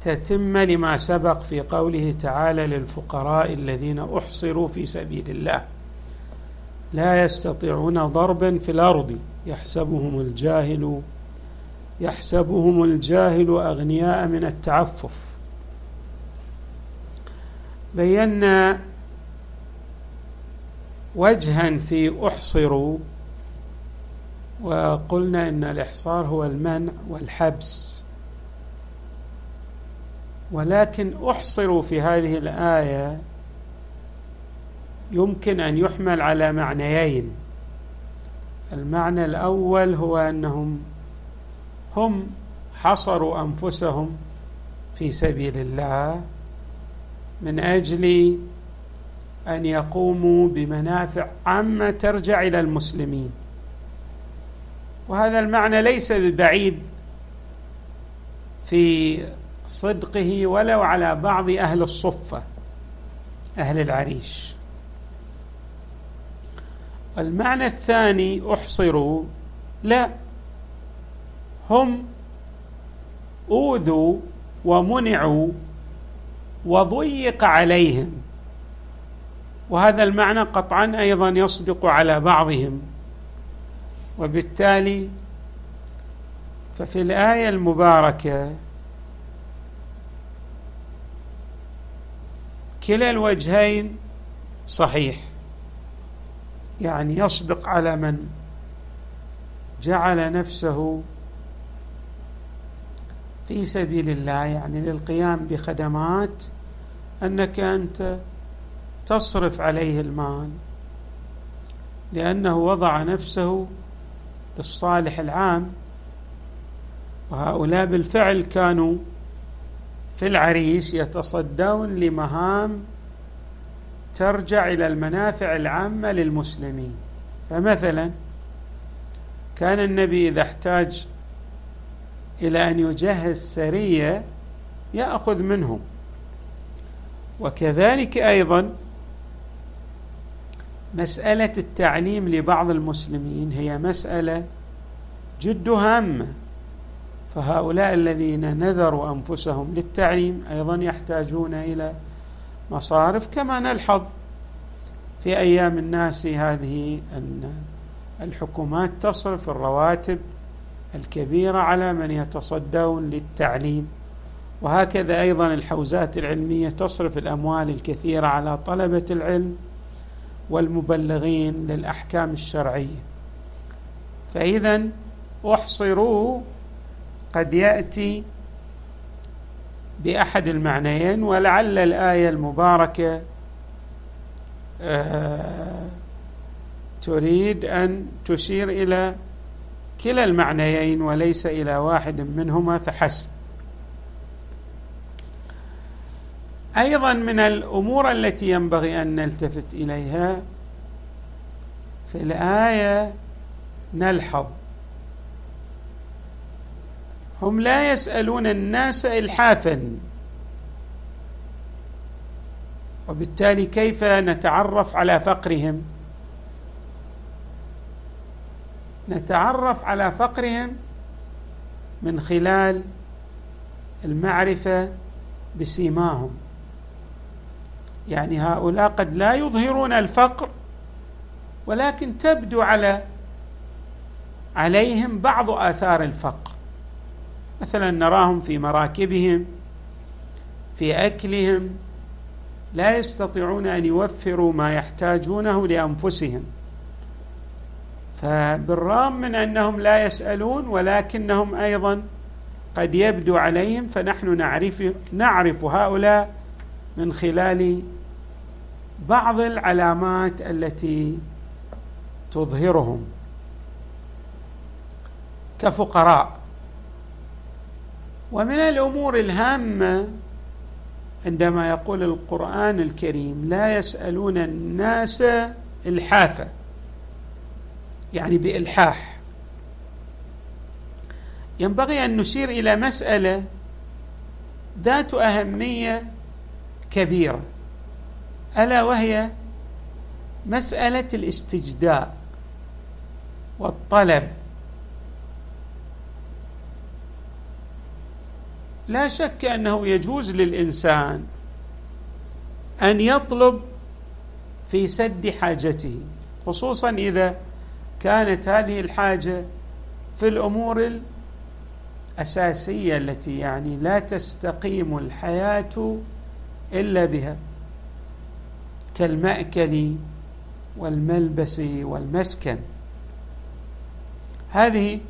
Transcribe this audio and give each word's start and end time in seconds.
تتم 0.00 0.56
لما 0.56 0.96
سبق 0.96 1.40
في 1.40 1.60
قوله 1.60 2.14
تعالى 2.20 2.66
للفقراء 2.66 3.52
الذين 3.52 3.98
أحصروا 3.98 4.68
في 4.68 4.86
سبيل 4.86 5.30
الله. 5.30 5.64
لا 6.92 7.24
يستطيعون 7.24 8.06
ضربا 8.06 8.58
في 8.58 8.70
الأرض. 8.70 9.18
يحسبهم 9.46 10.20
الجاهل 10.20 11.00
يحسبهم 12.00 12.84
الجاهل 12.84 13.48
أغنياء 13.48 14.26
من 14.26 14.44
التعفف. 14.44 15.20
بينا 17.94 18.80
وجها 21.16 21.78
في 21.78 22.26
أحصروا 22.26 22.98
وقلنا 24.62 25.48
إن 25.48 25.64
الإحصار 25.64 26.26
هو 26.26 26.44
المنع 26.44 26.92
والحبس. 27.08 27.99
ولكن 30.52 31.24
أحصروا 31.24 31.82
في 31.82 32.00
هذه 32.00 32.36
الآية 32.36 33.18
يمكن 35.12 35.60
أن 35.60 35.78
يحمل 35.78 36.20
على 36.20 36.52
معنيين. 36.52 37.30
المعنى 38.72 39.24
الأول 39.24 39.94
هو 39.94 40.18
أنهم 40.18 40.80
هم 41.96 42.26
حصروا 42.74 43.40
أنفسهم 43.40 44.16
في 44.94 45.12
سبيل 45.12 45.58
الله 45.58 46.20
من 47.42 47.60
أجل 47.60 48.38
أن 49.48 49.66
يقوموا 49.66 50.48
بمنافع 50.48 51.28
عامه 51.46 51.90
ترجع 51.90 52.42
إلى 52.42 52.60
المسلمين. 52.60 53.30
وهذا 55.08 55.38
المعنى 55.38 55.82
ليس 55.82 56.12
ببعيد 56.12 56.78
في 58.66 59.18
صدقه 59.70 60.46
ولو 60.46 60.80
على 60.82 61.14
بعض 61.14 61.50
أهل 61.50 61.82
الصفة 61.82 62.42
أهل 63.58 63.78
العريش. 63.78 64.54
المعنى 67.18 67.66
الثاني 67.66 68.42
احصروا 68.54 69.24
لا 69.82 70.10
هم 71.70 72.04
أوذوا 73.50 74.16
ومنعوا 74.64 75.48
وضيق 76.66 77.44
عليهم. 77.44 78.12
وهذا 79.70 80.02
المعنى 80.02 80.40
قطعا 80.40 80.92
أيضا 80.98 81.28
يصدق 81.28 81.86
على 81.86 82.20
بعضهم. 82.20 82.82
وبالتالي 84.18 85.08
ففي 86.74 87.00
الآية 87.00 87.48
المباركة 87.48 88.52
كلا 92.90 93.10
الوجهين 93.10 93.96
صحيح. 94.66 95.16
يعني 96.80 97.18
يصدق 97.18 97.68
على 97.68 97.96
من 97.96 98.28
جعل 99.82 100.32
نفسه 100.32 101.02
في 103.48 103.64
سبيل 103.64 104.10
الله 104.10 104.44
يعني 104.44 104.80
للقيام 104.80 105.46
بخدمات 105.50 106.44
أنك 107.22 107.60
أنت 107.60 108.18
تصرف 109.06 109.60
عليه 109.60 110.00
المال. 110.00 110.50
لأنه 112.12 112.56
وضع 112.56 113.02
نفسه 113.02 113.66
للصالح 114.58 115.18
العام. 115.18 115.72
وهؤلاء 117.30 117.86
بالفعل 117.86 118.40
كانوا 118.40 118.96
في 120.20 120.26
العريس 120.26 120.94
يتصدون 120.94 121.96
لمهام 121.96 122.80
ترجع 124.16 124.72
إلى 124.72 124.86
المنافع 124.86 125.56
العامة 125.56 126.12
للمسلمين. 126.12 126.96
فمثلا 127.50 128.10
كان 129.56 129.80
النبي 129.80 130.28
إذا 130.28 130.42
احتاج 130.42 131.06
إلى 132.42 132.70
أن 132.70 132.80
يجهز 132.80 133.36
سرية 133.54 134.24
يأخذ 134.94 135.42
منهم 135.42 135.80
وكذلك 137.40 138.18
أيضا 138.18 138.72
مسألة 140.94 141.52
التعليم 141.58 142.28
لبعض 142.28 142.70
المسلمين 142.70 143.52
هي 143.52 143.78
مسألة 143.78 144.44
جد 145.40 145.68
هامة. 145.68 146.32
فهؤلاء 147.34 147.94
الذين 147.94 148.58
نذروا 148.58 149.12
أنفسهم 149.12 149.74
للتعليم 149.74 150.44
أيضا 150.50 150.76
يحتاجون 150.76 151.54
إلى 151.54 151.92
مصارف 152.70 153.26
كما 153.26 153.60
نلحظ 153.60 154.02
في 155.24 155.38
أيام 155.38 155.78
الناس 155.78 156.26
هذه 156.26 157.00
أن 157.16 157.52
الحكومات 158.20 158.90
تصرف 159.00 159.50
الرواتب 159.50 160.18
الكبيرة 160.94 161.58
على 161.58 161.92
من 161.92 162.10
يتصدون 162.10 163.10
للتعليم 163.10 163.88
وهكذا 164.62 165.20
أيضا 165.20 165.46
الحوزات 165.46 166.18
العلمية 166.18 166.68
تصرف 166.68 167.18
الأموال 167.18 167.70
الكثيرة 167.70 168.26
على 168.26 168.58
طلبة 168.58 169.04
العلم 169.10 169.56
والمبلغين 170.50 171.66
للأحكام 171.66 172.30
الشرعية 172.30 173.00
فاذا 174.34 174.82
احصروا 175.46 176.40
قد 177.34 177.54
يأتي 177.54 178.22
بأحد 180.04 180.48
المعنيين 180.48 181.22
ولعل 181.22 181.78
الآية 181.78 182.28
المباركة 182.28 183.22
آه، 184.82 185.86
تريد 187.02 187.64
أن 187.64 188.06
تشير 188.24 188.68
إلى 188.68 189.14
كلا 190.04 190.24
المعنيين 190.24 191.02
وليس 191.02 191.46
إلى 191.46 191.76
واحد 191.76 192.20
منهما 192.20 192.78
فحسب. 192.78 193.28
أيضا 196.76 197.12
من 197.12 197.40
الأمور 197.40 198.10
التي 198.10 198.50
ينبغي 198.50 199.02
أن 199.02 199.14
نلتفت 199.14 199.74
إليها 199.74 200.42
في 202.12 202.14
الآية 202.14 203.14
نلحظ 203.94 204.46
هم 207.42 207.60
لا 207.60 207.92
يسألون 207.92 208.46
الناس 208.46 209.06
الحافا. 209.06 209.98
وبالتالي 213.08 213.66
كيف 213.66 214.04
نتعرف 214.04 214.96
على 214.96 215.20
فقرهم؟ 215.20 215.82
نتعرف 219.08 219.84
على 219.84 220.12
فقرهم 220.12 220.76
من 222.02 222.20
خلال 222.20 222.82
المعرفة 224.04 224.88
بسيماهم. 225.60 226.30
يعني 228.08 228.40
هؤلاء 228.40 228.88
قد 228.88 229.14
لا 229.14 229.34
يظهرون 229.34 229.92
الفقر 229.92 230.48
ولكن 231.66 232.18
تبدو 232.18 232.62
على 232.62 233.02
عليهم 234.56 235.18
بعض 235.18 235.50
آثار 235.50 236.02
الفقر. 236.02 236.59
مثلا 237.60 237.90
نراهم 237.90 238.40
في 238.40 238.58
مراكبهم 238.58 239.44
في 240.76 241.06
أكلهم 241.06 241.70
لا 242.74 242.96
يستطيعون 242.98 243.66
أن 243.66 243.84
يوفروا 243.84 244.52
ما 244.52 244.74
يحتاجونه 244.74 245.66
لأنفسهم. 245.66 246.44
فبالرغم 248.22 249.20
من 249.20 249.34
أنهم 249.34 249.80
لا 249.80 250.04
يسألون 250.04 250.68
ولكنهم 250.68 251.54
أيضا 251.54 252.02
قد 252.76 252.94
يبدو 252.94 253.36
عليهم 253.36 253.86
فنحن 253.86 254.36
نعرف 254.36 254.92
نعرف 255.12 255.64
هؤلاء 255.64 256.34
من 256.96 257.12
خلال 257.12 257.82
بعض 259.08 259.40
العلامات 259.40 260.42
التي 260.42 261.18
تظهرهم. 262.32 263.04
كفقراء 265.58 266.39
ومن 268.32 268.54
الأمور 268.54 269.20
الهامة 269.20 270.08
عندما 271.26 271.68
يقول 271.68 272.02
القرآن 272.02 272.80
الكريم 272.80 273.48
لا 273.48 273.78
يسألون 273.78 274.38
الناس 274.38 275.24
الحافه 275.86 276.48
يعني 278.14 278.38
بإلحاح. 278.38 279.18
ينبغي 281.60 282.04
أن 282.04 282.16
نشير 282.16 282.48
إلى 282.48 282.76
مسألة 282.76 283.42
ذات 284.82 285.14
أهمية 285.14 286.10
كبيرة 286.90 287.40
ألا 288.58 288.82
وهي 288.82 289.30
مسألة 290.46 291.08
الاستجداء 291.14 292.14
والطلب. 293.58 294.28
لا 298.90 299.08
شك 299.08 299.44
أنه 299.44 299.86
يجوز 299.86 300.30
للإنسان 300.30 301.24
أن 302.82 303.00
يطلب 303.00 303.60
في 304.66 304.86
سد 304.86 305.30
حاجته 305.40 305.96
خصوصا 306.46 306.90
إذا 306.90 307.36
كانت 308.00 308.48
هذه 308.48 308.80
الحاجة 308.80 309.44
في 310.16 310.28
الأمور 310.28 311.00
الأساسية 312.18 312.96
التي 312.96 313.38
يعني 313.38 313.76
لا 313.76 313.98
تستقيم 313.98 314.98
الحياة 314.98 315.98
إلا 316.72 317.04
بها 317.04 317.36
كالمأكل 318.94 319.94
والملبس 320.76 321.60
والمسكن. 321.82 322.58
هذه 324.50 325.00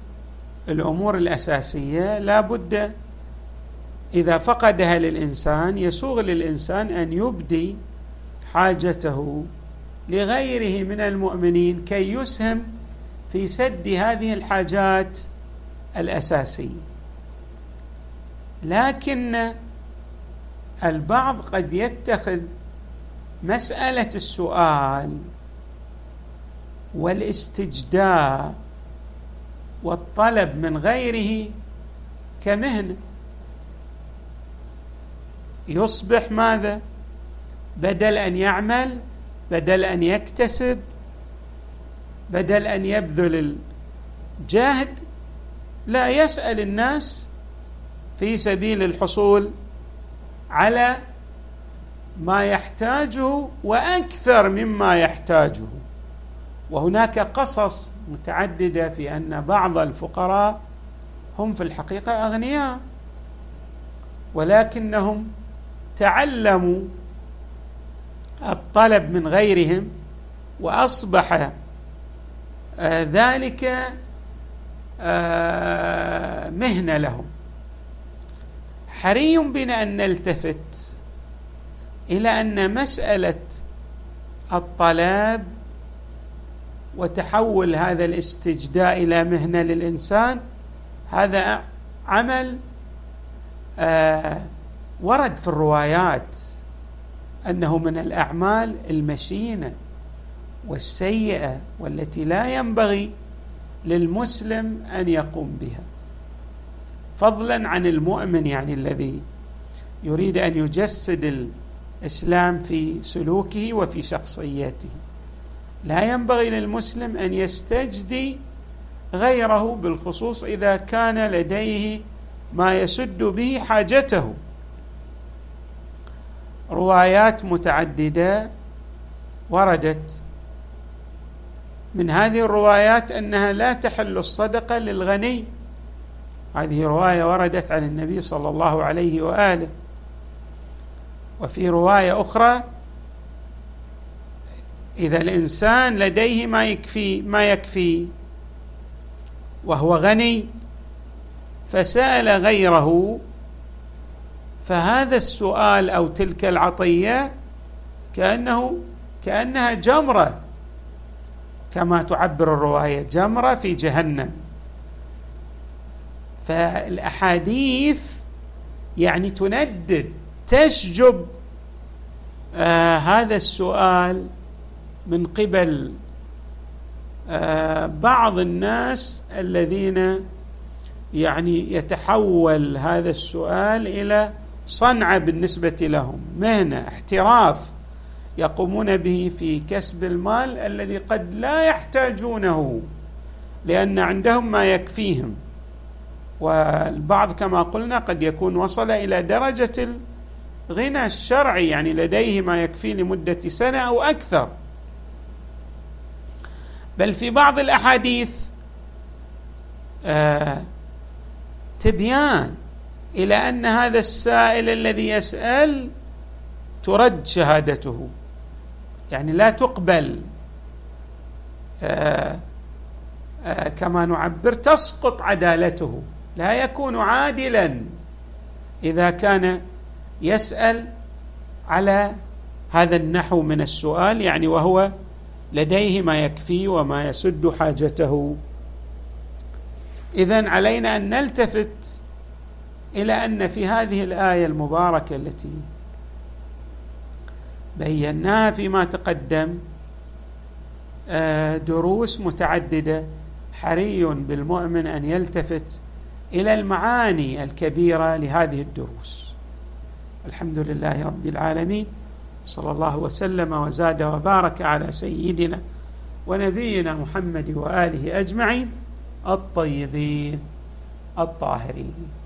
الأمور 0.69 1.17
الأساسية 1.17 2.19
لا 2.19 2.41
بد 2.41 2.93
إذا 4.15 4.39
فقدها 4.39 4.99
للإنسان 4.99 5.79
يسوغ 5.79 6.21
للإنسان 6.21 6.87
أن 6.91 7.13
يبدي 7.13 7.77
حاجته 8.53 9.45
لغيره 10.09 10.85
من 10.85 11.01
المؤمنين 11.01 11.85
كي 11.85 12.13
يسهم 12.13 12.63
في 13.33 13.49
سد 13.49 13.89
هذه 13.89 14.33
الحاجات 14.33 15.19
الأساسية. 15.97 16.81
لكن 18.63 19.53
البعض 20.85 21.41
قد 21.41 21.73
يتخذ 21.73 22.41
مسألة 23.43 24.09
السؤال 24.15 25.19
والاستجداء 26.95 28.55
والطلب 29.83 30.57
من 30.57 30.77
غيره 30.77 31.51
كمهنة. 32.45 32.97
يصبح 35.71 36.31
ماذا؟ 36.31 36.81
بدل 37.77 38.19
أن 38.19 38.37
يعمل 38.37 38.99
بدل 39.51 39.85
أن 39.85 40.03
يكتسب 40.03 40.81
بدل 42.31 42.67
أن 42.67 42.85
يبذل 42.85 43.57
الجهد 44.41 45.01
لا 45.87 46.09
يسأل 46.09 46.61
الناس 46.61 47.29
في 48.19 48.37
سبيل 48.37 48.83
الحصول 48.83 49.51
على 50.51 50.97
ما 52.21 52.45
يحتاجه 52.45 53.49
وأكثر 53.65 54.49
مما 54.49 54.97
يحتاجه. 54.97 55.67
وهناك 56.71 57.19
قصص 57.19 57.95
متعددة 58.09 58.89
في 58.89 59.17
أن 59.17 59.41
بعض 59.41 59.79
الفقراء 59.79 60.61
هم 61.39 61.55
في 61.55 61.63
الحقيقة 61.63 62.13
أغنياء 62.13 62.79
ولكنهم 64.35 65.29
تعلموا 66.01 66.81
الطلب 68.43 69.11
من 69.11 69.29
غيرهم 69.29 69.89
وأصبح 70.61 71.51
آه، 72.79 73.03
ذلك 73.03 73.93
آه، 75.01 76.51
مهنة 76.51 76.97
لهم. 76.97 77.25
حري 78.89 79.39
بنا 79.39 79.83
أن 79.83 79.97
نلتفت 79.97 80.99
إلى 82.11 82.29
أن 82.41 82.75
مسألة 82.75 83.41
الطلب 84.53 85.45
وتحول 86.97 87.77
هذا 87.77 88.05
الاستجداء 88.05 89.03
إلى 89.03 89.25
مهنة 89.25 89.63
للإنسان 89.63 90.41
هذا 91.11 91.63
عمل 92.07 92.59
آه 93.79 94.43
ورد 95.03 95.37
في 95.37 95.49
الروايات 95.49 96.37
أنه 97.47 97.79
من 97.79 97.99
الأعمال 97.99 98.75
المشينة 98.91 99.73
والسيئة 100.69 101.61
والتي 101.79 102.25
لا 102.25 102.55
ينبغي 102.55 103.11
للمسلم 103.85 104.87
أن 104.87 105.09
يقوم 105.09 105.57
بها. 105.61 105.81
فضلا 107.17 107.69
عن 107.69 107.87
المؤمن 107.87 108.47
يعني 108.47 108.75
الذي 108.75 109.21
يريد 110.03 110.39
أن 110.39 110.57
يجسد 110.57 111.49
الإسلام 112.03 112.59
في 112.59 113.03
سلوكه 113.03 113.73
وفي 113.73 114.03
شخصيته 114.03 114.89
لا 115.85 116.13
ينبغي 116.13 116.51
للمسلم 116.51 117.17
أن 117.17 117.33
يستجدي 117.33 118.39
غيره 119.15 119.75
بالخصوص 119.75 120.45
إذا 120.45 120.77
كان 120.77 121.31
لديه 121.31 122.01
ما 122.53 122.81
يسد 122.81 123.23
به 123.23 123.59
حاجته. 123.59 124.35
روايات 126.71 127.45
متعددة 127.45 128.51
وردت. 129.51 130.21
من 131.95 132.11
هذه 132.11 132.41
الروايات 132.45 133.13
أنها 133.13 133.53
لا 133.53 133.73
تحل 133.73 134.19
الصدقه 134.19 134.79
للغني. 134.79 135.45
هذه 136.55 136.87
رواية 136.87 137.31
وردت 137.31 137.71
عن 137.71 137.85
النبي 137.85 138.21
صلى 138.21 138.49
الله 138.49 138.85
عليه 138.85 139.23
وآله. 139.23 139.69
وفي 141.41 141.69
رواية 141.69 142.21
أخرى 142.21 142.63
إذا 144.99 145.21
الإنسان 145.21 145.97
لديه 145.97 146.47
ما 146.47 146.67
يكفي 146.67 147.23
ما 147.23 147.51
يكفي 147.51 148.07
وهو 149.65 149.97
غني 149.97 150.47
فسأل 151.71 152.29
غيره 152.29 153.19
فهذا 154.65 155.17
السؤال 155.17 155.91
أو 155.91 156.07
تلك 156.07 156.45
العطية 156.45 157.33
كأنه 158.15 158.79
كأنها 159.25 159.75
جمرة 159.75 160.41
كما 161.71 162.03
تعبر 162.03 162.55
الرواية 162.55 163.03
جمرة 163.03 163.55
في 163.55 163.75
جهنم. 163.75 164.31
فالأحاديث 166.47 168.03
يعني 168.99 169.31
تندد 169.31 170.13
تشجب 170.49 171.27
آه 172.57 172.99
هذا 172.99 173.37
السؤال 173.37 174.27
من 175.07 175.27
قبل 175.27 175.93
آه 177.29 177.87
بعض 177.87 178.39
الناس 178.39 179.23
الذين 179.39 180.21
يعني 181.15 181.73
يتحول 181.73 182.77
هذا 182.77 183.11
السؤال 183.11 183.87
إلى 183.87 184.33
صنعه 184.67 185.19
بالنسبة 185.19 185.77
لهم. 185.81 186.21
مهنه 186.39 186.89
احتراف. 186.89 187.73
يقومون 188.39 188.97
به 188.97 189.33
في 189.39 189.61
كسب 189.61 190.05
المال 190.05 190.59
الذي 190.59 190.99
قد 190.99 191.35
لا 191.35 191.65
يحتاجونه 191.65 192.81
لأن 193.65 193.99
عندهم 193.99 194.51
ما 194.51 194.65
يكفيهم. 194.65 195.35
والبعض 196.41 197.33
كما 197.33 197.63
قلنا 197.63 197.99
قد 197.99 198.23
يكون 198.23 198.57
وصل 198.57 198.91
إلى 198.91 199.23
درجة 199.23 199.89
الغنى 200.71 201.07
الشرعي 201.07 201.69
يعني 201.69 201.93
لديه 201.93 202.41
ما 202.41 202.63
يكفي 202.63 202.95
لمدة 202.95 203.41
سنة 203.41 203.79
أو 203.79 204.03
أكثر. 204.03 204.49
بل 206.99 207.15
في 207.15 207.31
بعض 207.31 207.59
الأحاديث 207.59 208.41
آه 210.05 210.63
تبيان 211.81 212.55
إلى 213.15 213.35
أن 213.35 213.67
هذا 213.67 213.99
السائل 213.99 214.69
الذي 214.69 215.09
يسأل 215.09 215.89
ترد 216.83 217.27
شهادته. 217.27 218.09
يعني 219.13 219.33
لا 219.33 219.51
تقبل. 219.51 220.21
آه 221.83 222.39
آه 223.45 223.69
كما 223.69 224.07
نعبر 224.07 224.53
تسقط 224.53 225.23
عدالته. 225.23 226.03
لا 226.37 226.65
يكون 226.65 226.97
عادلا 226.97 227.81
إذا 228.85 229.11
كان 229.11 229.61
يسأل 230.23 230.87
على 231.69 232.13
هذا 232.71 232.97
النحو 232.97 233.43
من 233.43 233.61
السؤال 233.61 234.21
يعني 234.21 234.47
وهو 234.47 234.91
لديه 235.53 236.03
ما 236.03 236.25
يكفي 236.25 236.69
وما 236.69 237.09
يسد 237.09 237.55
حاجته. 237.59 238.37
اذا 240.15 240.49
علينا 240.49 240.97
أن 240.97 241.11
نلتفت 241.11 242.01
إلى 242.95 243.13
أن 243.13 243.49
في 243.49 243.67
هذه 243.67 244.03
الآية 244.03 244.47
المباركة 244.47 245.17
التي 245.17 245.53
بيناها 247.79 248.51
فيما 248.51 248.85
تقدم 248.85 249.59
آه، 251.09 251.57
دروس 251.57 252.21
متعددة 252.21 253.05
حري 253.53 254.05
بالمؤمن 254.05 254.87
أن 254.87 255.05
يلتفت 255.05 255.81
إلى 256.33 256.55
المعاني 256.55 257.43
الكبيرة 257.43 258.17
لهذه 258.17 258.63
الدروس. 258.63 259.35
الحمد 260.27 260.59
لله 260.59 261.05
رب 261.05 261.27
العالمين 261.27 261.87
صلى 262.47 262.71
الله 262.71 262.97
وسلم 262.97 263.53
وزاد 263.53 264.03
وبارك 264.03 264.63
على 264.63 264.93
سيدنا 264.93 265.61
ونبينا 266.27 266.95
محمد 266.95 267.51
وآله 267.57 268.21
أجمعين 268.21 268.71
الطيبين 269.27 270.41
الطاهرين. 271.19 272.20